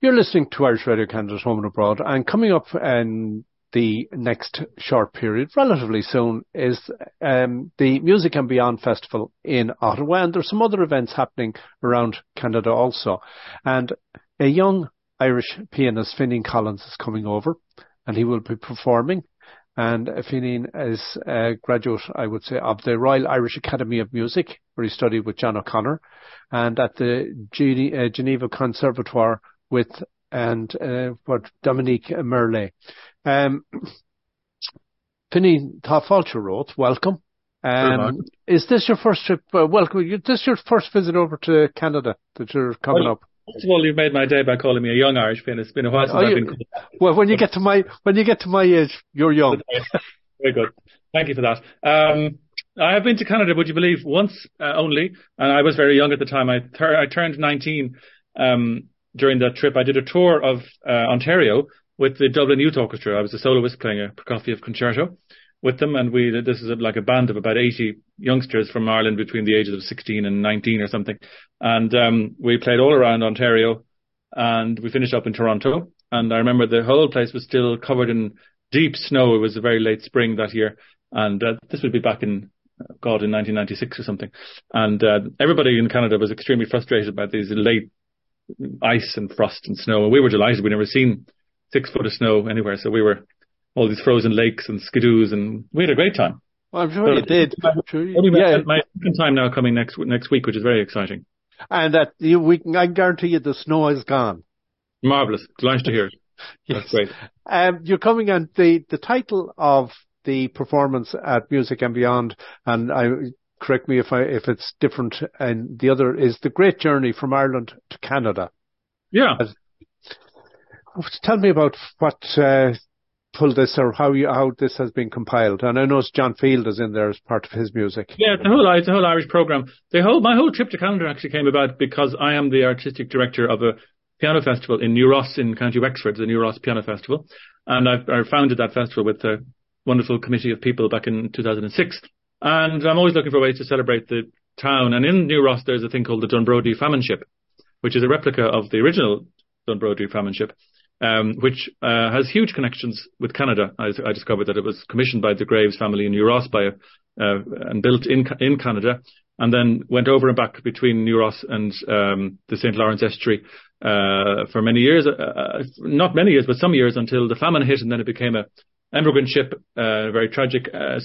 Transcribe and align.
You're 0.00 0.16
listening 0.16 0.48
to 0.52 0.64
Irish 0.64 0.86
Radio 0.86 1.06
Canada's 1.06 1.42
Home 1.42 1.58
and 1.58 1.66
Abroad, 1.66 2.00
and 2.04 2.26
coming 2.26 2.52
up 2.52 2.66
in 2.74 3.44
the 3.72 4.08
next 4.12 4.62
short 4.78 5.12
period, 5.12 5.50
relatively 5.56 6.02
soon, 6.02 6.42
is 6.54 6.80
um, 7.20 7.70
the 7.78 7.98
Music 8.00 8.34
and 8.34 8.48
Beyond 8.48 8.80
Festival 8.80 9.32
in 9.44 9.72
Ottawa, 9.80 10.24
and 10.24 10.32
there's 10.32 10.48
some 10.48 10.62
other 10.62 10.82
events 10.82 11.12
happening 11.14 11.54
around 11.82 12.16
Canada 12.36 12.70
also. 12.70 13.20
And 13.64 13.92
a 14.40 14.46
young 14.46 14.88
Irish 15.20 15.58
pianist, 15.70 16.16
Finghin 16.16 16.44
Collins, 16.44 16.82
is 16.82 16.96
coming 16.96 17.26
over, 17.26 17.56
and 18.06 18.16
he 18.16 18.24
will 18.24 18.40
be 18.40 18.56
performing. 18.56 19.24
And 19.76 20.08
Finghin 20.30 20.66
is 20.74 21.18
a 21.26 21.54
graduate, 21.62 22.02
I 22.14 22.26
would 22.26 22.42
say, 22.42 22.58
of 22.58 22.82
the 22.82 22.98
Royal 22.98 23.28
Irish 23.28 23.56
Academy 23.56 23.98
of 23.98 24.12
Music, 24.12 24.60
where 24.74 24.84
he 24.84 24.90
studied 24.90 25.26
with 25.26 25.36
John 25.36 25.56
O'Connor, 25.56 26.00
and 26.50 26.78
at 26.78 26.96
the 26.96 27.34
uh, 27.52 28.08
Geneva 28.08 28.48
Conservatoire 28.48 29.40
with 29.70 29.88
and 30.30 30.74
uh, 30.80 31.10
what 31.24 31.42
Dominique 31.62 32.08
Merlet. 32.08 32.72
Um, 33.24 33.64
Táfáilte 35.32 36.34
wrote, 36.36 36.72
welcome. 36.76 37.22
Um, 37.62 38.20
is 38.46 38.66
this 38.68 38.88
your 38.88 38.96
first 38.96 39.24
trip? 39.26 39.42
Uh, 39.52 39.66
welcome. 39.66 40.00
Is 40.00 40.20
this 40.26 40.46
your 40.46 40.56
first 40.68 40.92
visit 40.92 41.16
over 41.16 41.38
to 41.42 41.68
Canada 41.74 42.16
that 42.36 42.54
you're 42.54 42.74
coming 42.74 43.04
well, 43.04 43.12
up? 43.12 43.20
First 43.52 43.64
of 43.64 43.70
all, 43.70 43.84
you've 43.84 43.96
made 43.96 44.12
my 44.12 44.26
day 44.26 44.42
by 44.42 44.56
calling 44.56 44.82
me 44.82 44.90
a 44.90 44.94
young 44.94 45.16
Irish 45.16 45.44
pianist. 45.44 45.68
It's 45.68 45.74
been 45.74 45.86
a 45.86 45.90
while 45.90 46.06
since 46.06 46.16
Oh, 46.16 46.24
I've 46.24 46.36
you- 46.36 46.44
been. 46.46 46.56
Well, 47.00 47.14
when 47.14 47.28
you 47.28 47.36
get 47.36 47.52
to 47.52 47.60
my 47.60 47.84
when 48.04 48.16
you 48.16 48.24
get 48.24 48.40
to 48.40 48.48
my 48.48 48.62
age, 48.62 49.02
you're 49.12 49.32
young. 49.32 49.60
Very 50.40 50.52
good. 50.54 50.68
Thank 51.12 51.28
you 51.28 51.34
for 51.34 51.42
that. 51.42 51.62
Um, 51.82 52.38
I 52.80 52.92
have 52.94 53.02
been 53.02 53.16
to 53.16 53.24
Canada, 53.24 53.54
would 53.56 53.66
you 53.66 53.74
believe, 53.74 54.04
once 54.04 54.46
uh, 54.60 54.72
only, 54.76 55.12
and 55.36 55.50
I 55.50 55.62
was 55.62 55.74
very 55.74 55.96
young 55.96 56.12
at 56.12 56.20
the 56.20 56.26
time. 56.26 56.48
I, 56.48 56.60
tur- 56.60 56.96
I 56.96 57.06
turned 57.06 57.36
19 57.38 57.96
um, 58.38 58.84
during 59.16 59.38
that 59.40 59.56
trip. 59.56 59.76
I 59.76 59.82
did 59.82 59.96
a 59.96 60.02
tour 60.02 60.42
of 60.42 60.58
uh, 60.86 60.92
Ontario 60.92 61.66
with 61.98 62.18
the 62.18 62.28
Dublin 62.28 62.60
Youth 62.60 62.76
Orchestra. 62.76 63.18
I 63.18 63.22
was 63.22 63.34
a 63.34 63.38
soloist 63.38 63.80
playing 63.80 64.00
a 64.00 64.08
Prokofiev 64.08 64.62
concerto 64.62 65.16
with 65.62 65.78
them, 65.78 65.96
and 65.96 66.12
we 66.12 66.30
this 66.44 66.60
is 66.60 66.70
like 66.78 66.96
a 66.96 67.02
band 67.02 67.30
of 67.30 67.36
about 67.36 67.58
80 67.58 67.96
youngsters 68.18 68.70
from 68.70 68.88
Ireland 68.88 69.16
between 69.16 69.44
the 69.44 69.56
ages 69.56 69.74
of 69.74 69.82
16 69.82 70.24
and 70.24 70.42
19 70.42 70.80
or 70.80 70.86
something, 70.86 71.18
and 71.60 71.94
um, 71.94 72.36
we 72.40 72.58
played 72.58 72.78
all 72.78 72.92
around 72.92 73.22
Ontario, 73.22 73.84
and 74.32 74.78
we 74.78 74.90
finished 74.90 75.14
up 75.14 75.26
in 75.26 75.32
Toronto. 75.32 75.90
And 76.10 76.32
I 76.32 76.38
remember 76.38 76.66
the 76.66 76.84
whole 76.84 77.10
place 77.10 77.32
was 77.34 77.44
still 77.44 77.76
covered 77.76 78.08
in 78.08 78.34
deep 78.72 78.96
snow. 78.96 79.34
It 79.34 79.40
was 79.40 79.56
a 79.56 79.60
very 79.60 79.80
late 79.80 80.02
spring 80.02 80.36
that 80.36 80.54
year, 80.54 80.76
and 81.12 81.42
uh, 81.42 81.54
this 81.70 81.82
would 81.82 81.92
be 81.92 81.98
back 81.98 82.22
in 82.22 82.50
uh, 82.80 82.94
God 83.02 83.22
in 83.22 83.32
1996 83.32 84.00
or 84.00 84.02
something. 84.04 84.30
And 84.72 85.02
uh, 85.02 85.20
everybody 85.40 85.78
in 85.78 85.88
Canada 85.88 86.18
was 86.18 86.30
extremely 86.30 86.66
frustrated 86.66 87.16
by 87.16 87.26
these 87.26 87.50
late 87.50 87.90
ice 88.82 89.14
and 89.16 89.32
frost 89.32 89.66
and 89.66 89.76
snow. 89.76 90.04
And 90.04 90.12
we 90.12 90.20
were 90.20 90.28
delighted. 90.28 90.62
We'd 90.62 90.70
never 90.70 90.86
seen 90.86 91.26
six 91.72 91.90
foot 91.90 92.06
of 92.06 92.12
snow 92.12 92.46
anywhere, 92.46 92.76
so 92.76 92.90
we 92.90 93.02
were 93.02 93.26
all 93.74 93.88
these 93.88 94.00
frozen 94.00 94.34
lakes 94.34 94.68
and 94.68 94.80
skidoos, 94.80 95.32
and 95.32 95.64
we 95.72 95.84
had 95.84 95.90
a 95.90 95.94
great 95.94 96.14
time. 96.16 96.40
Well, 96.72 96.82
I'm 96.82 96.90
sure 96.92 97.14
you 97.14 97.22
did. 97.22 97.54
I'm 97.62 97.80
sure 97.86 98.04
you, 98.04 98.20
yeah, 98.34 98.58
my 98.64 98.80
second 98.98 99.14
time 99.18 99.34
now 99.34 99.50
coming 99.52 99.74
next 99.74 99.96
next 99.98 100.30
week, 100.30 100.46
which 100.46 100.56
is 100.56 100.62
very 100.62 100.82
exciting. 100.82 101.24
and 101.70 101.94
that 101.94 102.12
you, 102.18 102.40
we 102.40 102.60
I 102.76 102.86
guarantee 102.86 103.28
you 103.28 103.38
the 103.38 103.54
snow 103.54 103.88
is 103.88 104.04
gone. 104.04 104.44
Marvelous. 105.02 105.46
Delighted 105.58 105.84
to 105.84 105.92
hear 105.92 106.06
it. 106.06 106.14
That's 106.68 106.90
great. 106.90 107.08
Um, 107.46 107.80
you're 107.84 107.98
coming 107.98 108.30
on 108.30 108.48
the 108.54 108.84
the 108.90 108.98
title 108.98 109.54
of 109.56 109.90
the 110.24 110.48
performance 110.48 111.14
at 111.24 111.50
Music 111.50 111.80
and 111.82 111.94
Beyond, 111.94 112.36
and 112.66 112.92
I 112.92 113.08
correct 113.60 113.88
me 113.88 113.98
if 113.98 114.12
I 114.12 114.22
if 114.22 114.48
it's 114.48 114.74
different. 114.80 115.16
And 115.38 115.78
the 115.78 115.90
other 115.90 116.14
is 116.14 116.38
the 116.42 116.50
Great 116.50 116.78
Journey 116.78 117.12
from 117.12 117.32
Ireland 117.32 117.72
to 117.90 117.98
Canada. 117.98 118.50
Yeah. 119.10 119.36
Tell 121.22 121.36
me 121.36 121.50
about 121.50 121.76
what 121.98 122.22
uh, 122.36 122.72
pulled 123.34 123.56
this, 123.56 123.78
or 123.78 123.92
how 123.92 124.12
you 124.12 124.28
how 124.28 124.52
this 124.58 124.76
has 124.78 124.90
been 124.90 125.10
compiled. 125.10 125.62
And 125.62 125.78
I 125.78 125.84
know 125.84 126.02
John 126.14 126.34
Field 126.34 126.66
is 126.66 126.80
in 126.80 126.92
there 126.92 127.10
as 127.10 127.18
part 127.20 127.46
of 127.46 127.52
his 127.52 127.74
music. 127.74 128.14
Yeah, 128.18 128.36
the 128.42 128.48
whole 128.48 128.70
it's 128.76 128.88
a 128.88 128.92
whole 128.92 129.06
Irish 129.06 129.28
program. 129.28 129.66
The 129.92 130.02
whole 130.02 130.20
my 130.20 130.34
whole 130.34 130.50
trip 130.50 130.70
to 130.70 130.78
Canada 130.78 131.08
actually 131.08 131.30
came 131.30 131.46
about 131.46 131.78
because 131.78 132.16
I 132.18 132.34
am 132.34 132.50
the 132.50 132.64
artistic 132.64 133.10
director 133.10 133.46
of 133.46 133.62
a 133.62 133.72
piano 134.20 134.42
festival 134.42 134.80
in 134.80 134.94
New 134.94 135.08
Ross 135.08 135.38
in 135.38 135.54
County 135.54 135.78
Wexford, 135.78 136.16
the 136.16 136.26
New 136.26 136.40
Ross 136.40 136.58
Piano 136.58 136.82
Festival, 136.82 137.26
and 137.66 137.88
I've, 137.88 138.08
I 138.08 138.28
founded 138.28 138.58
that 138.58 138.72
festival 138.72 139.04
with 139.04 139.22
a 139.24 139.44
wonderful 139.86 140.18
committee 140.18 140.50
of 140.50 140.60
people 140.60 140.88
back 140.88 141.06
in 141.06 141.30
2006. 141.32 142.00
And 142.40 142.86
I'm 142.86 142.98
always 142.98 143.14
looking 143.14 143.30
for 143.30 143.40
ways 143.40 143.58
to 143.58 143.64
celebrate 143.64 144.08
the 144.08 144.30
town. 144.60 144.94
And 144.94 145.04
in 145.04 145.26
New 145.26 145.44
Ross, 145.44 145.62
there's 145.66 145.82
a 145.82 145.88
thing 145.88 146.04
called 146.04 146.22
the 146.22 146.28
Dunbrody 146.28 146.76
Famine 146.76 147.02
Ship, 147.02 147.22
which 147.80 147.96
is 147.96 148.02
a 148.02 148.08
replica 148.08 148.42
of 148.42 148.70
the 148.70 148.78
original 148.78 149.26
Dunbrody 149.68 150.10
Famine 150.10 150.34
Ship. 150.34 150.52
Um, 151.00 151.36
which 151.38 151.70
uh, 151.80 152.10
has 152.10 152.28
huge 152.28 152.54
connections 152.54 153.00
with 153.20 153.32
Canada. 153.32 153.70
I, 153.78 153.90
I 154.04 154.12
discovered 154.12 154.48
that 154.48 154.56
it 154.56 154.64
was 154.64 154.84
commissioned 154.88 155.22
by 155.22 155.34
the 155.34 155.44
Graves 155.44 155.76
family 155.76 156.06
in 156.06 156.10
New 156.10 156.26
Ross 156.26 156.48
by 156.48 156.64
a, 156.64 156.70
uh, 157.20 157.38
and 157.70 157.80
built 157.80 158.04
in 158.06 158.26
in 158.40 158.58
Canada, 158.58 159.00
and 159.38 159.54
then 159.54 159.84
went 159.88 160.08
over 160.08 160.26
and 160.26 160.36
back 160.36 160.60
between 160.64 161.04
New 161.04 161.20
Ross 161.20 161.44
and 161.48 161.72
um, 161.86 162.38
the 162.48 162.56
St 162.56 162.74
Lawrence 162.74 163.04
Estuary 163.04 163.44
uh, 163.80 164.50
for 164.50 164.60
many 164.60 164.80
years. 164.80 165.06
Uh, 165.06 165.62
not 165.78 166.16
many 166.16 166.32
years, 166.32 166.46
but 166.48 166.56
some 166.56 166.74
years 166.74 166.96
until 166.96 167.28
the 167.28 167.36
famine 167.36 167.64
hit, 167.64 167.80
and 167.80 167.92
then 167.92 168.00
it 168.00 168.06
became 168.06 168.34
a 168.34 168.46
emigrant 168.92 169.28
ship. 169.28 169.54
Uh, 169.76 170.10
very 170.10 170.28
tragic 170.28 170.68
uh, 170.72 170.98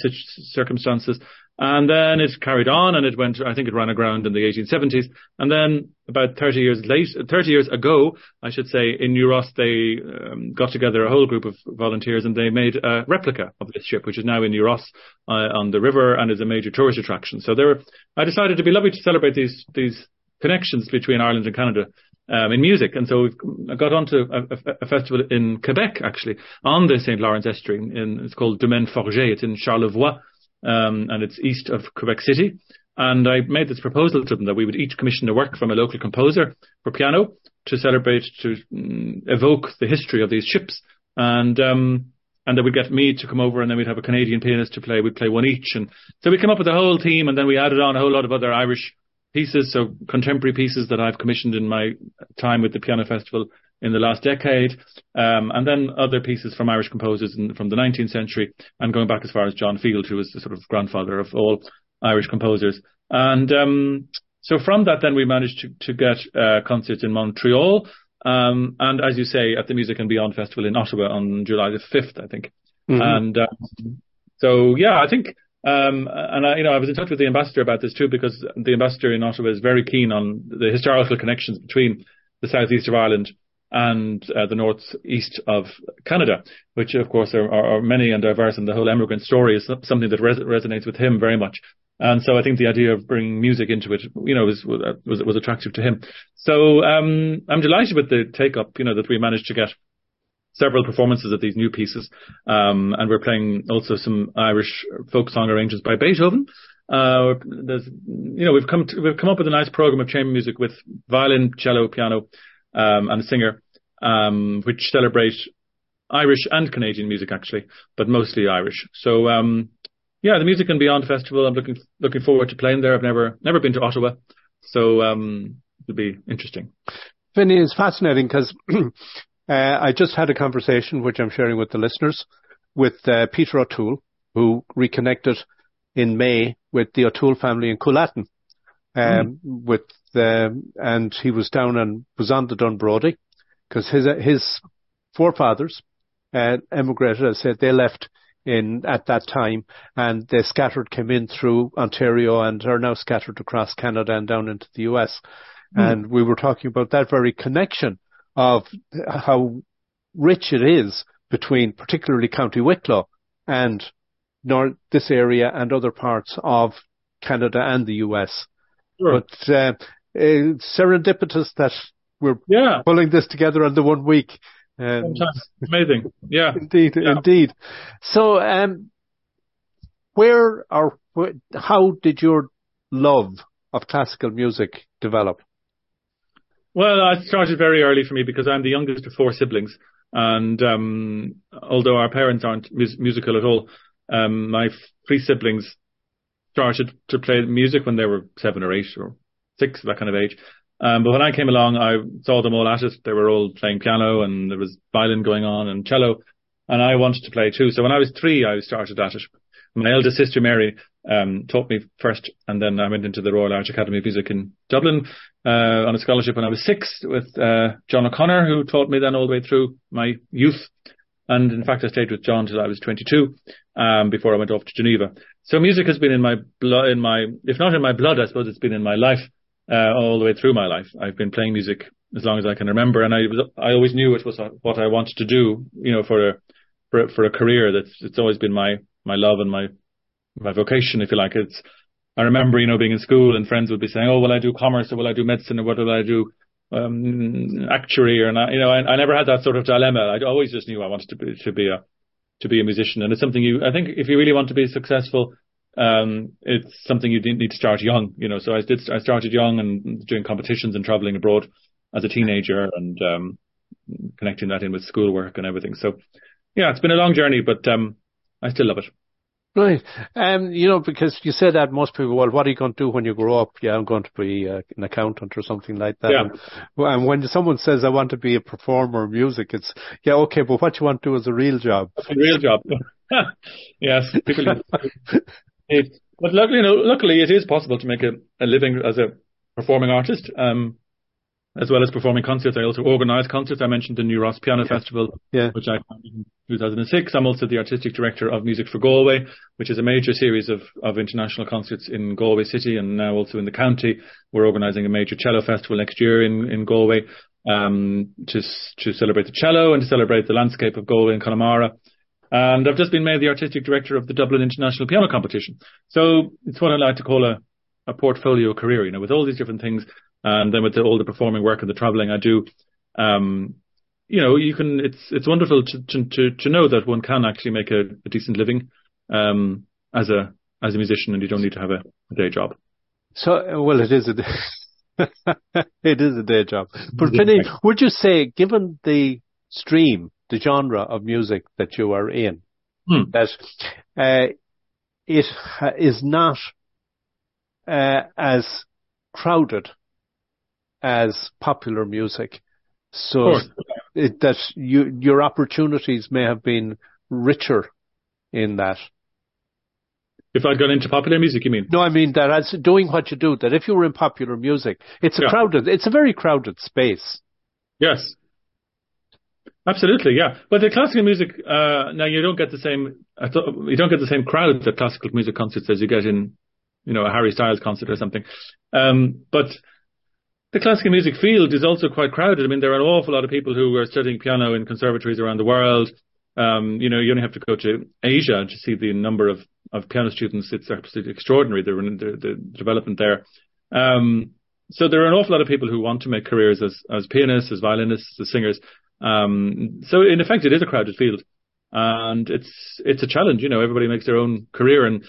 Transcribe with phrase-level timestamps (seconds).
[0.54, 1.20] circumstances.
[1.60, 3.40] And then it carried on, and it went.
[3.40, 5.06] I think it ran aground in the 1870s,
[5.38, 9.52] and then about 30 years late, 30 years ago, I should say, in New Ross,
[9.56, 13.72] they um, got together a whole group of volunteers, and they made a replica of
[13.72, 14.84] this ship, which is now in New Ross
[15.28, 17.40] uh, on the river and is a major tourist attraction.
[17.40, 17.82] So there,
[18.18, 20.08] I decided it'd be lovely to celebrate these these
[20.42, 21.86] connections between Ireland and Canada
[22.30, 22.96] um, in music.
[22.96, 23.28] And so
[23.70, 27.20] I got onto a, a, a, festival in Quebec, actually, on the St.
[27.20, 27.80] Lawrence Estuary.
[27.80, 29.30] In, it's called Domaine Forget.
[29.30, 30.20] It's in Charlevoix,
[30.66, 32.60] um, and it's east of Quebec City.
[32.96, 35.72] And I made this proposal to them that we would each commission a work from
[35.72, 37.34] a local composer for piano
[37.66, 40.80] to celebrate, to mm, evoke the history of these ships.
[41.18, 42.14] And, um,
[42.46, 44.74] and then we'd get me to come over and then we'd have a Canadian pianist
[44.74, 45.02] to play.
[45.02, 45.72] We'd play one each.
[45.76, 45.90] And
[46.24, 48.12] so we came up with a whole team and then we added on a whole
[48.12, 48.94] lot of other Irish
[49.34, 51.92] pieces, so contemporary pieces that I've commissioned in my
[52.40, 53.48] time with the Piano Festival
[53.82, 54.72] in the last decade,
[55.16, 59.08] um, and then other pieces from Irish composers in, from the 19th century, and going
[59.08, 61.62] back as far as John Field, who was the sort of grandfather of all
[62.02, 62.80] Irish composers.
[63.10, 64.08] And um,
[64.42, 67.88] so from that, then we managed to, to get uh, concerts in Montreal,
[68.26, 71.70] um, and as you say, at the Music and Beyond Festival in Ottawa on July
[71.72, 72.52] the 5th, I think.
[72.90, 73.02] Mm-hmm.
[73.02, 74.02] And um,
[74.38, 77.28] so, yeah, I think um, and I, you know, I was in touch with the
[77.28, 81.18] ambassador about this too, because the ambassador in Ottawa is very keen on the historical
[81.18, 82.06] connections between
[82.42, 83.32] the southeast of Ireland
[83.72, 85.66] and uh, the northeast of
[86.06, 86.44] Canada,
[86.76, 89.66] which of course are, are, are, many and diverse, and the whole emigrant story is
[89.66, 91.60] something that res- resonates with him very much.
[92.00, 95.24] And so I think the idea of bringing music into it, you know, was was,
[95.24, 96.02] was attractive to him.
[96.36, 99.70] So um, I'm delighted with the take up, you know, that we managed to get
[100.54, 102.10] several performances of these new pieces.
[102.48, 106.46] Um, and we're playing also some Irish folk song arrangements by Beethoven.
[106.90, 110.08] Uh, there's, you know, we've come to, we've come up with a nice program of
[110.08, 110.72] chamber music with
[111.08, 112.28] violin, cello, piano,
[112.74, 113.62] um, and a singer,
[114.02, 115.34] um, which celebrate
[116.10, 117.66] Irish and Canadian music actually,
[117.98, 118.88] but mostly Irish.
[118.94, 119.70] So, um,
[120.24, 121.46] yeah, the Music and Beyond Festival.
[121.46, 122.96] I'm looking looking forward to playing there.
[122.96, 124.12] I've never never been to Ottawa,
[124.62, 126.72] so um, it'll be interesting.
[127.36, 128.56] Vinny, it's fascinating because
[129.50, 132.26] uh, I just had a conversation, which I'm sharing with the listeners,
[132.76, 134.02] with uh, Peter O'Toole,
[134.34, 135.38] who reconnected
[135.96, 138.26] in May with the O'Toole family in Coollattin.
[138.96, 139.64] Um, mm.
[139.66, 139.82] with
[140.14, 143.18] the, and he was down and was on the Dunbrody
[143.68, 144.62] because his, his
[145.16, 145.82] forefathers,
[146.32, 148.10] uh, emigrated, I said they left
[148.46, 153.40] in, at that time and they scattered, came in through Ontario and are now scattered
[153.40, 155.20] across Canada and down into the US.
[155.76, 155.92] Mm.
[155.92, 157.98] And we were talking about that very connection
[158.36, 158.64] of
[159.08, 159.62] how
[160.16, 163.08] rich it is between particularly County Wicklow
[163.48, 163.84] and
[164.44, 166.74] north, this area and other parts of
[167.22, 168.46] Canada and the US.
[169.00, 169.22] Sure.
[169.22, 169.74] But uh,
[170.14, 171.72] it's serendipitous that
[172.20, 172.82] we're yeah.
[172.86, 174.32] pulling this together under one week.
[174.80, 175.14] Um,
[175.68, 176.12] Amazing.
[176.30, 176.54] Yeah.
[176.56, 177.14] Indeed, yeah.
[177.18, 177.54] indeed.
[178.02, 178.90] So, um,
[180.14, 181.00] where or
[181.54, 182.50] how did your
[182.92, 183.34] love
[183.72, 185.42] of classical music develop?
[186.74, 189.78] Well, it started very early for me because I'm the youngest of four siblings.
[190.12, 193.70] And um, although our parents aren't mus- musical at all,
[194.12, 194.70] um, my
[195.08, 195.76] three siblings
[196.52, 199.16] started to play music when they were seven or eight or
[199.60, 200.38] six, that kind of age.
[200.80, 202.94] Um, but when I came along, I saw them all at it.
[203.06, 206.18] They were all playing piano and there was violin going on and cello.
[206.68, 207.72] And I wanted to play too.
[207.72, 209.22] So when I was three, I started at it.
[209.76, 210.76] My eldest sister Mary
[211.10, 214.30] um, taught me first, and then I went into the Royal Irish Academy of Music
[214.30, 215.06] in Dublin
[215.46, 215.50] uh,
[215.88, 219.16] on a scholarship when I was six with uh, John O'Connor, who taught me then
[219.16, 220.62] all the way through my youth.
[221.28, 223.36] And in fact, I stayed with John till I was 22
[223.76, 225.12] um, before I went off to Geneva.
[225.44, 228.26] So music has been in my blood, in my, if not in my blood, I
[228.26, 229.20] suppose it's been in my life
[229.72, 230.88] uh, all the way through my life.
[231.02, 231.86] I've been playing music
[232.16, 234.78] as long as I can remember, and I was, I always knew it was what
[234.78, 236.34] I wanted to do, you know, for a
[236.92, 237.72] for a, for a career.
[237.72, 239.68] That's it's always been my my love and my
[240.40, 241.36] my vocation, if you like.
[241.36, 241.62] It's
[242.16, 244.40] I remember, you know, being in school and friends would be saying, "Oh, will I
[244.40, 246.32] do commerce or will I do medicine or what will I do
[246.72, 250.00] um, actuary?" Or not, you know, I, I never had that sort of dilemma.
[250.00, 251.84] I always just knew I wanted to be to be a
[252.42, 253.64] to be a musician, and it's something you.
[253.66, 255.34] I think if you really want to be successful,
[255.78, 258.14] um, it's something you need to start young.
[258.18, 258.82] You know, so I did.
[258.92, 261.48] I started young and doing competitions and traveling abroad
[261.96, 263.38] as a teenager and um,
[264.18, 265.74] connecting that in with schoolwork and everything.
[265.76, 265.94] So,
[266.56, 267.96] yeah, it's been a long journey, but um,
[268.42, 268.86] I still love it.
[269.56, 269.84] Right.
[270.16, 272.84] Um, you know, because you said that most people, well, what are you going to
[272.86, 273.52] do when you grow up?
[273.62, 276.12] Yeah, I'm going to be uh, an accountant or something like that.
[276.12, 276.86] Yeah.
[276.88, 279.72] And, when someone says, I want to be a performer of music, it's,
[280.04, 281.92] yeah, okay, but what you want to do is a real job.
[281.98, 282.62] A real job.
[283.80, 284.04] yes.
[285.70, 288.12] It, but luckily, you know, luckily it is possible to make a,
[288.44, 289.14] a living as a
[289.56, 290.32] performing artist.
[290.38, 290.78] Um,
[291.60, 292.58] as well as performing concerts.
[292.58, 293.62] I also organise concerts.
[293.62, 294.68] I mentioned the New Ross Piano yeah.
[294.70, 295.52] Festival, yeah.
[295.52, 295.78] which I
[296.58, 297.14] 2006.
[297.16, 299.26] I'm also the artistic director of Music for Galway,
[299.58, 303.40] which is a major series of, of international concerts in Galway City and now also
[303.40, 304.00] in the county.
[304.32, 307.02] We're organising a major cello festival next year in, in Galway
[307.50, 308.42] um, to,
[308.80, 311.72] to celebrate the cello and to celebrate the landscape of Galway and Connemara.
[312.32, 315.60] And I've just been made the artistic director of the Dublin International Piano Competition.
[315.90, 317.38] So it's what I like to call a,
[317.86, 319.86] a portfolio career, you know, with all these different things
[320.24, 322.46] and then with the, all the performing work and the traveling I do,
[322.98, 323.56] um,
[324.08, 324.80] you know, you can.
[324.80, 328.38] It's it's wonderful to to to know that one can actually make a, a decent
[328.38, 328.70] living
[329.12, 332.30] um, as a as a musician, and you don't need to have a, a day
[332.30, 332.56] job.
[333.16, 334.14] So, well, it is a
[335.84, 336.68] it is a day job.
[336.94, 339.20] But Vinny, would you say, given the
[339.50, 342.42] stream, the genre of music that you are in,
[342.88, 343.04] hmm.
[343.12, 343.30] that
[343.98, 344.34] uh,
[345.08, 345.26] it
[345.78, 346.38] is not
[347.68, 348.66] uh, as
[349.14, 349.70] crowded
[350.82, 352.42] as popular music.
[352.92, 353.40] So
[353.96, 356.78] it, that you, your opportunities may have been
[357.10, 357.70] richer
[358.32, 358.78] in that.
[360.34, 361.68] If I'd gone into popular music, you mean?
[361.72, 364.36] No, I mean that as doing what you do, that if you were in popular
[364.36, 365.30] music, it's a yeah.
[365.30, 367.22] crowded, it's a very crowded space.
[367.78, 368.16] Yes.
[369.68, 370.38] Absolutely, yeah.
[370.50, 374.08] But the classical music, uh, now you don't get the same, you don't get the
[374.08, 376.34] same crowd at classical music concerts as you get in,
[376.84, 378.24] you know, a Harry Styles concert or something.
[378.74, 379.46] Um, but
[380.54, 382.46] the classical music field is also quite crowded.
[382.46, 385.20] I mean, there are an awful lot of people who are studying piano in conservatories
[385.20, 385.90] around the world.
[386.38, 389.40] Um, you know, you only have to go to Asia to see the number of,
[389.72, 390.54] of piano students.
[390.54, 393.26] It's absolutely extraordinary, the, the, the development there.
[393.72, 394.32] Um,
[394.70, 397.08] so there are an awful lot of people who want to make careers as, as
[397.08, 398.60] pianists, as violinists, as singers.
[399.02, 401.24] Um, so in effect, it is a crowded field
[401.72, 403.42] and it's, it's a challenge.
[403.42, 405.04] You know, everybody makes their own career and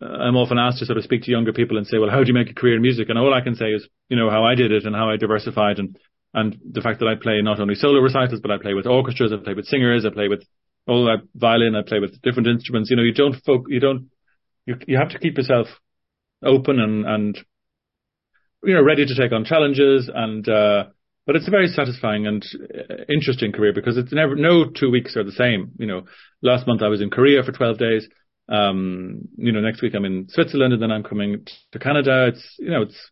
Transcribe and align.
I'm 0.00 0.36
often 0.36 0.58
asked 0.58 0.78
to 0.78 0.86
sort 0.86 0.98
of 0.98 1.04
speak 1.04 1.22
to 1.24 1.30
younger 1.30 1.52
people 1.52 1.76
and 1.76 1.86
say, 1.86 1.98
well, 1.98 2.10
how 2.10 2.22
do 2.22 2.28
you 2.28 2.34
make 2.34 2.50
a 2.50 2.54
career 2.54 2.76
in 2.76 2.82
music? 2.82 3.08
And 3.08 3.18
all 3.18 3.34
I 3.34 3.40
can 3.40 3.56
say 3.56 3.66
is, 3.66 3.86
you 4.08 4.16
know, 4.16 4.30
how 4.30 4.44
I 4.44 4.54
did 4.54 4.70
it 4.70 4.84
and 4.84 4.94
how 4.94 5.10
I 5.10 5.16
diversified 5.16 5.78
and, 5.78 5.98
and 6.32 6.56
the 6.70 6.80
fact 6.80 7.00
that 7.00 7.08
I 7.08 7.14
play 7.20 7.40
not 7.42 7.58
only 7.58 7.74
solo 7.74 8.00
recitals, 8.00 8.40
but 8.40 8.52
I 8.52 8.58
play 8.58 8.74
with 8.74 8.86
orchestras, 8.86 9.32
I 9.32 9.42
play 9.42 9.54
with 9.54 9.66
singers, 9.66 10.04
I 10.04 10.10
play 10.10 10.28
with 10.28 10.44
all 10.86 11.06
that 11.06 11.26
violin, 11.34 11.74
I 11.74 11.82
play 11.82 11.98
with 11.98 12.20
different 12.22 12.46
instruments. 12.46 12.90
You 12.90 12.96
know, 12.96 13.02
you 13.02 13.12
don't 13.12 13.34
folk, 13.44 13.64
you 13.68 13.80
don't, 13.80 14.10
you, 14.66 14.76
you 14.86 14.98
have 14.98 15.10
to 15.10 15.18
keep 15.18 15.36
yourself 15.36 15.66
open 16.44 16.78
and, 16.78 17.04
and, 17.04 17.38
you 18.62 18.74
know, 18.74 18.82
ready 18.82 19.04
to 19.04 19.14
take 19.16 19.32
on 19.32 19.44
challenges 19.44 20.08
and, 20.14 20.48
uh, 20.48 20.84
but 21.26 21.36
it's 21.36 21.48
a 21.48 21.50
very 21.50 21.66
satisfying 21.66 22.26
and 22.26 22.42
uh, 22.56 23.04
interesting 23.12 23.52
career 23.52 23.74
because 23.74 23.98
it's 23.98 24.14
never 24.14 24.34
no 24.34 24.64
two 24.64 24.90
weeks 24.90 25.14
are 25.14 25.24
the 25.24 25.32
same. 25.32 25.72
You 25.78 25.86
know, 25.86 26.02
last 26.40 26.66
month 26.66 26.80
I 26.80 26.88
was 26.88 27.02
in 27.02 27.10
Korea 27.10 27.42
for 27.42 27.52
12 27.52 27.76
days. 27.76 28.08
Um, 28.48 29.28
you 29.36 29.52
know, 29.52 29.60
next 29.60 29.82
week 29.82 29.94
I'm 29.94 30.04
in 30.04 30.26
Switzerland 30.28 30.72
and 30.72 30.82
then 30.82 30.90
I'm 30.90 31.02
coming 31.02 31.46
to 31.72 31.78
Canada. 31.78 32.28
It's 32.28 32.56
you 32.58 32.70
know, 32.70 32.82
it's 32.82 33.10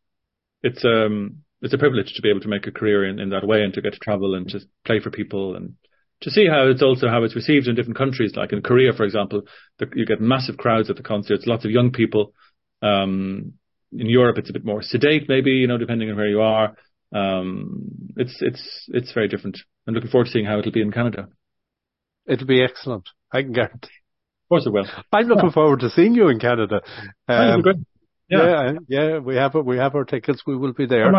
it's 0.62 0.84
um 0.84 1.42
it's 1.62 1.74
a 1.74 1.78
privilege 1.78 2.12
to 2.14 2.22
be 2.22 2.30
able 2.30 2.40
to 2.40 2.48
make 2.48 2.66
a 2.66 2.72
career 2.72 3.08
in, 3.08 3.18
in 3.18 3.30
that 3.30 3.46
way 3.46 3.62
and 3.62 3.72
to 3.74 3.82
get 3.82 3.92
to 3.92 3.98
travel 3.98 4.34
and 4.34 4.48
to 4.48 4.60
play 4.84 5.00
for 5.00 5.10
people 5.10 5.56
and 5.56 5.74
to 6.22 6.30
see 6.30 6.46
how 6.46 6.68
it's 6.68 6.82
also 6.82 7.08
how 7.08 7.22
it's 7.24 7.36
received 7.36 7.66
in 7.66 7.74
different 7.74 7.98
countries. 7.98 8.34
Like 8.36 8.52
in 8.52 8.62
Korea, 8.62 8.92
for 8.92 9.04
example, 9.04 9.42
the, 9.78 9.86
you 9.94 10.06
get 10.06 10.20
massive 10.20 10.56
crowds 10.56 10.88
at 10.90 10.96
the 10.96 11.02
concerts, 11.02 11.46
lots 11.46 11.64
of 11.64 11.70
young 11.70 11.92
people. 11.92 12.32
Um, 12.82 13.54
in 13.92 14.06
Europe, 14.08 14.38
it's 14.38 14.50
a 14.50 14.52
bit 14.52 14.64
more 14.64 14.82
sedate, 14.82 15.28
maybe 15.28 15.52
you 15.52 15.66
know, 15.66 15.78
depending 15.78 16.10
on 16.10 16.16
where 16.16 16.28
you 16.28 16.40
are. 16.40 16.76
Um, 17.14 18.12
it's 18.16 18.36
it's 18.40 18.88
it's 18.88 19.12
very 19.12 19.28
different. 19.28 19.58
I'm 19.86 19.94
looking 19.94 20.10
forward 20.10 20.26
to 20.26 20.30
seeing 20.30 20.44
how 20.44 20.58
it'll 20.58 20.72
be 20.72 20.82
in 20.82 20.92
Canada. 20.92 21.28
It'll 22.26 22.46
be 22.46 22.62
excellent. 22.62 23.08
I 23.32 23.42
can 23.42 23.52
guarantee. 23.52 23.88
Of 24.46 24.48
course 24.48 24.66
it 24.66 24.72
will. 24.72 24.86
I'm 25.12 25.26
looking 25.26 25.46
yeah. 25.46 25.52
forward 25.52 25.80
to 25.80 25.90
seeing 25.90 26.14
you 26.14 26.28
in 26.28 26.38
Canada. 26.38 26.80
Um, 27.26 27.64
yeah. 28.28 28.38
yeah, 28.38 28.72
yeah, 28.88 29.18
we 29.18 29.34
have 29.34 29.54
we 29.54 29.76
have 29.76 29.96
our 29.96 30.04
tickets. 30.04 30.42
We 30.46 30.56
will 30.56 30.72
be 30.72 30.86
there. 30.86 31.10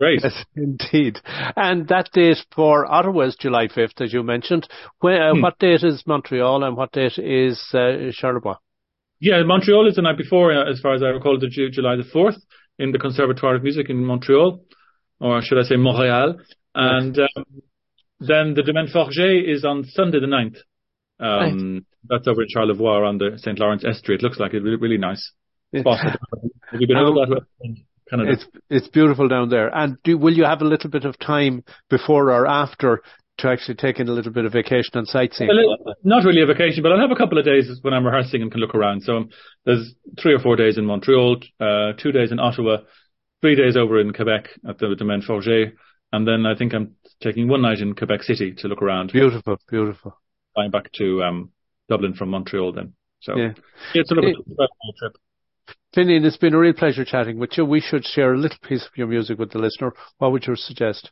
Great. 0.00 0.20
Yes, 0.24 0.44
indeed. 0.56 1.20
And 1.56 1.86
that 1.88 2.10
date 2.12 2.38
for 2.54 2.90
Ottawa 2.90 3.26
is 3.26 3.36
July 3.38 3.68
5th, 3.68 4.00
as 4.00 4.12
you 4.12 4.22
mentioned. 4.22 4.66
When, 4.98 5.14
uh, 5.14 5.34
hmm. 5.34 5.42
What 5.42 5.58
date 5.58 5.84
is 5.84 6.02
Montreal 6.06 6.64
and 6.64 6.76
what 6.76 6.92
date 6.92 7.18
is 7.18 7.62
uh, 7.72 8.10
Charlevoix? 8.10 8.56
Yeah, 9.20 9.42
Montreal 9.44 9.88
is 9.88 9.94
the 9.94 10.02
night 10.02 10.18
before, 10.18 10.52
uh, 10.52 10.68
as 10.68 10.80
far 10.80 10.94
as 10.94 11.02
I 11.02 11.06
recall, 11.06 11.38
the 11.38 11.48
July 11.48 11.96
the 11.96 12.02
4th 12.02 12.36
in 12.78 12.90
the 12.90 12.98
Conservatoire 12.98 13.54
of 13.54 13.62
Music 13.62 13.88
in 13.88 14.04
Montreal, 14.04 14.64
or 15.20 15.42
should 15.42 15.58
I 15.58 15.62
say 15.62 15.76
Montreal. 15.76 16.38
And 16.74 17.16
um, 17.18 17.44
then 18.18 18.54
the 18.54 18.64
Domaine 18.66 18.88
Forget 18.88 19.48
is 19.48 19.64
on 19.64 19.84
Sunday 19.84 20.18
the 20.18 20.26
9th. 20.26 20.56
Um, 21.20 21.74
right. 21.74 21.82
That's 22.08 22.26
over 22.28 22.42
in 22.42 22.48
Charlevoix 22.48 23.06
on 23.06 23.18
the 23.18 23.38
St. 23.38 23.58
Lawrence 23.58 23.84
Estuary. 23.84 24.18
It 24.18 24.22
looks 24.22 24.38
like 24.38 24.54
it 24.54 24.62
really, 24.62 24.76
really 24.76 24.98
nice 24.98 25.32
spot. 25.78 25.98
Have 26.00 26.80
you 26.80 26.86
been 26.86 26.96
over 26.96 27.26
that? 27.26 27.46
Canada. 28.10 28.32
It's 28.32 28.46
it's 28.68 28.88
beautiful 28.88 29.28
down 29.28 29.48
there. 29.48 29.74
And 29.74 29.96
do 30.04 30.18
will 30.18 30.34
you 30.34 30.44
have 30.44 30.60
a 30.60 30.66
little 30.66 30.90
bit 30.90 31.04
of 31.04 31.18
time 31.18 31.64
before 31.88 32.30
or 32.30 32.46
after 32.46 33.02
to 33.38 33.48
actually 33.48 33.74
take 33.74 33.98
in 33.98 34.08
a 34.08 34.12
little 34.12 34.32
bit 34.32 34.44
of 34.44 34.52
vacation 34.52 34.92
and 34.94 35.08
sightseeing? 35.08 35.48
Well, 35.48 35.94
not 36.04 36.24
really 36.24 36.42
a 36.42 36.46
vacation, 36.46 36.82
but 36.82 36.92
I'll 36.92 37.00
have 37.00 37.10
a 37.10 37.16
couple 37.16 37.38
of 37.38 37.44
days 37.44 37.70
when 37.82 37.94
I'm 37.94 38.06
rehearsing 38.06 38.42
and 38.42 38.50
can 38.50 38.60
look 38.60 38.74
around. 38.74 39.02
So 39.02 39.16
um, 39.16 39.30
there's 39.64 39.94
three 40.20 40.34
or 40.34 40.38
four 40.38 40.56
days 40.56 40.78
in 40.78 40.84
Montreal, 40.84 41.38
uh, 41.60 41.92
two 41.98 42.12
days 42.12 42.30
in 42.30 42.38
Ottawa, 42.38 42.78
three 43.40 43.56
days 43.56 43.76
over 43.76 44.00
in 44.00 44.12
Quebec 44.12 44.50
at 44.68 44.78
the 44.78 44.94
Domaine 44.96 45.22
Forget, 45.22 45.72
and 46.12 46.28
then 46.28 46.46
I 46.46 46.54
think 46.56 46.74
I'm 46.74 46.94
taking 47.20 47.48
one 47.48 47.62
night 47.62 47.78
in 47.78 47.94
Quebec 47.94 48.22
City 48.22 48.54
to 48.58 48.68
look 48.68 48.82
around. 48.82 49.12
Beautiful, 49.12 49.56
beautiful. 49.68 50.16
Flying 50.54 50.70
back 50.70 50.92
to 50.92 51.22
um, 51.24 51.50
Dublin 51.88 52.14
from 52.14 52.30
Montreal 52.30 52.72
then. 52.72 52.94
So 53.20 53.36
yeah. 53.36 53.52
it's 53.94 54.10
a 54.10 54.14
little 54.14 54.32
bit 54.32 54.68
trip. 54.98 55.16
Finian, 55.96 56.24
it's 56.24 56.36
been 56.36 56.54
a 56.54 56.58
real 56.58 56.72
pleasure 56.72 57.04
chatting 57.04 57.38
with 57.38 57.56
you. 57.56 57.64
We 57.64 57.80
should 57.80 58.04
share 58.04 58.34
a 58.34 58.38
little 58.38 58.58
piece 58.62 58.84
of 58.84 58.90
your 58.96 59.06
music 59.06 59.38
with 59.38 59.52
the 59.52 59.58
listener. 59.58 59.92
What 60.18 60.32
would 60.32 60.46
you 60.46 60.56
suggest? 60.56 61.10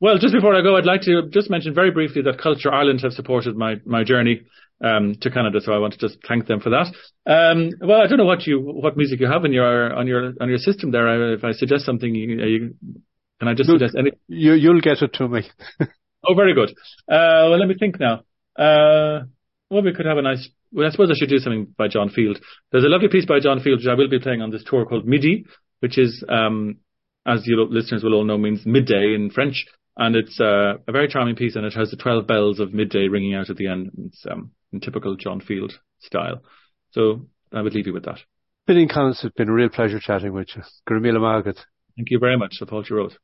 Well, 0.00 0.16
just 0.16 0.32
before 0.32 0.54
I 0.54 0.62
go, 0.62 0.76
I'd 0.76 0.86
like 0.86 1.02
to 1.02 1.28
just 1.30 1.50
mention 1.50 1.74
very 1.74 1.90
briefly 1.90 2.22
that 2.22 2.40
Culture 2.40 2.72
Ireland 2.72 3.00
have 3.02 3.12
supported 3.12 3.56
my, 3.56 3.76
my 3.84 4.02
journey 4.02 4.42
um, 4.82 5.16
to 5.20 5.30
Canada, 5.30 5.60
so 5.60 5.72
I 5.72 5.78
want 5.78 5.92
to 5.94 5.98
just 5.98 6.18
thank 6.26 6.46
them 6.46 6.60
for 6.60 6.70
that. 6.70 6.86
Um, 7.26 7.70
well, 7.80 8.00
I 8.00 8.06
don't 8.06 8.16
know 8.16 8.24
what 8.24 8.46
you 8.46 8.60
what 8.60 8.96
music 8.96 9.20
you 9.20 9.26
have 9.26 9.44
in 9.44 9.52
your 9.52 9.92
on 9.92 10.06
your 10.06 10.32
on 10.40 10.48
your 10.48 10.58
system 10.58 10.90
there. 10.90 11.34
If 11.34 11.44
I 11.44 11.52
suggest 11.52 11.84
something, 11.84 12.14
you, 12.14 12.42
you, 12.42 12.74
can 13.38 13.48
I 13.48 13.54
just 13.54 13.68
you'll, 13.68 13.78
suggest 13.78 13.96
any? 13.98 14.12
You 14.28 14.54
you'll 14.54 14.80
get 14.80 15.02
it 15.02 15.12
to 15.14 15.28
me. 15.28 15.42
oh, 16.26 16.34
very 16.34 16.54
good. 16.54 16.70
Uh, 17.06 17.50
well, 17.50 17.58
let 17.58 17.68
me 17.68 17.74
think 17.78 18.00
now. 18.00 18.22
Uh, 18.56 19.24
well, 19.70 19.82
we 19.82 19.94
could 19.94 20.06
have 20.06 20.18
a 20.18 20.22
nice 20.22 20.48
well, 20.72 20.86
I 20.86 20.90
suppose 20.90 21.10
I 21.10 21.18
should 21.18 21.28
do 21.28 21.38
something 21.38 21.74
by 21.76 21.88
John 21.88 22.10
Field. 22.10 22.40
There's 22.70 22.84
a 22.84 22.88
lovely 22.88 23.08
piece 23.08 23.26
by 23.26 23.40
John 23.40 23.60
Field 23.60 23.80
which 23.80 23.88
I 23.88 23.94
will 23.94 24.08
be 24.08 24.20
playing 24.20 24.42
on 24.42 24.50
this 24.50 24.64
tour 24.64 24.84
called 24.84 25.06
Midi, 25.06 25.44
which 25.80 25.98
is, 25.98 26.24
um, 26.28 26.78
as 27.26 27.42
you 27.46 27.66
listeners 27.68 28.04
will 28.04 28.14
all 28.14 28.24
know, 28.24 28.38
means 28.38 28.64
midday 28.64 29.14
in 29.14 29.30
French. 29.30 29.66
And 29.96 30.14
it's 30.16 30.40
uh, 30.40 30.74
a 30.86 30.92
very 30.92 31.08
charming 31.08 31.36
piece, 31.36 31.56
and 31.56 31.66
it 31.66 31.74
has 31.74 31.90
the 31.90 31.96
12 31.96 32.26
bells 32.26 32.60
of 32.60 32.72
midday 32.72 33.08
ringing 33.08 33.34
out 33.34 33.50
at 33.50 33.56
the 33.56 33.66
end. 33.66 33.90
It's 34.06 34.24
um, 34.30 34.52
in 34.72 34.80
typical 34.80 35.16
John 35.16 35.40
Field 35.40 35.72
style. 35.98 36.42
So 36.92 37.26
I 37.52 37.60
would 37.60 37.74
leave 37.74 37.86
you 37.86 37.92
with 37.92 38.04
that. 38.04 38.20
Finian 38.68 38.88
Collins, 38.88 39.20
it's 39.24 39.34
been 39.34 39.48
a 39.48 39.52
real 39.52 39.68
pleasure 39.68 39.98
chatting 40.00 40.32
with 40.32 40.48
you. 40.54 40.62
Gurmila 40.88 41.20
Margaret. 41.20 41.58
Thank 41.96 42.10
you 42.10 42.18
very 42.18 42.36
much. 42.36 42.58
I 42.62 42.66
thought 42.66 42.88
you 42.88 42.96
wrote. 42.96 43.14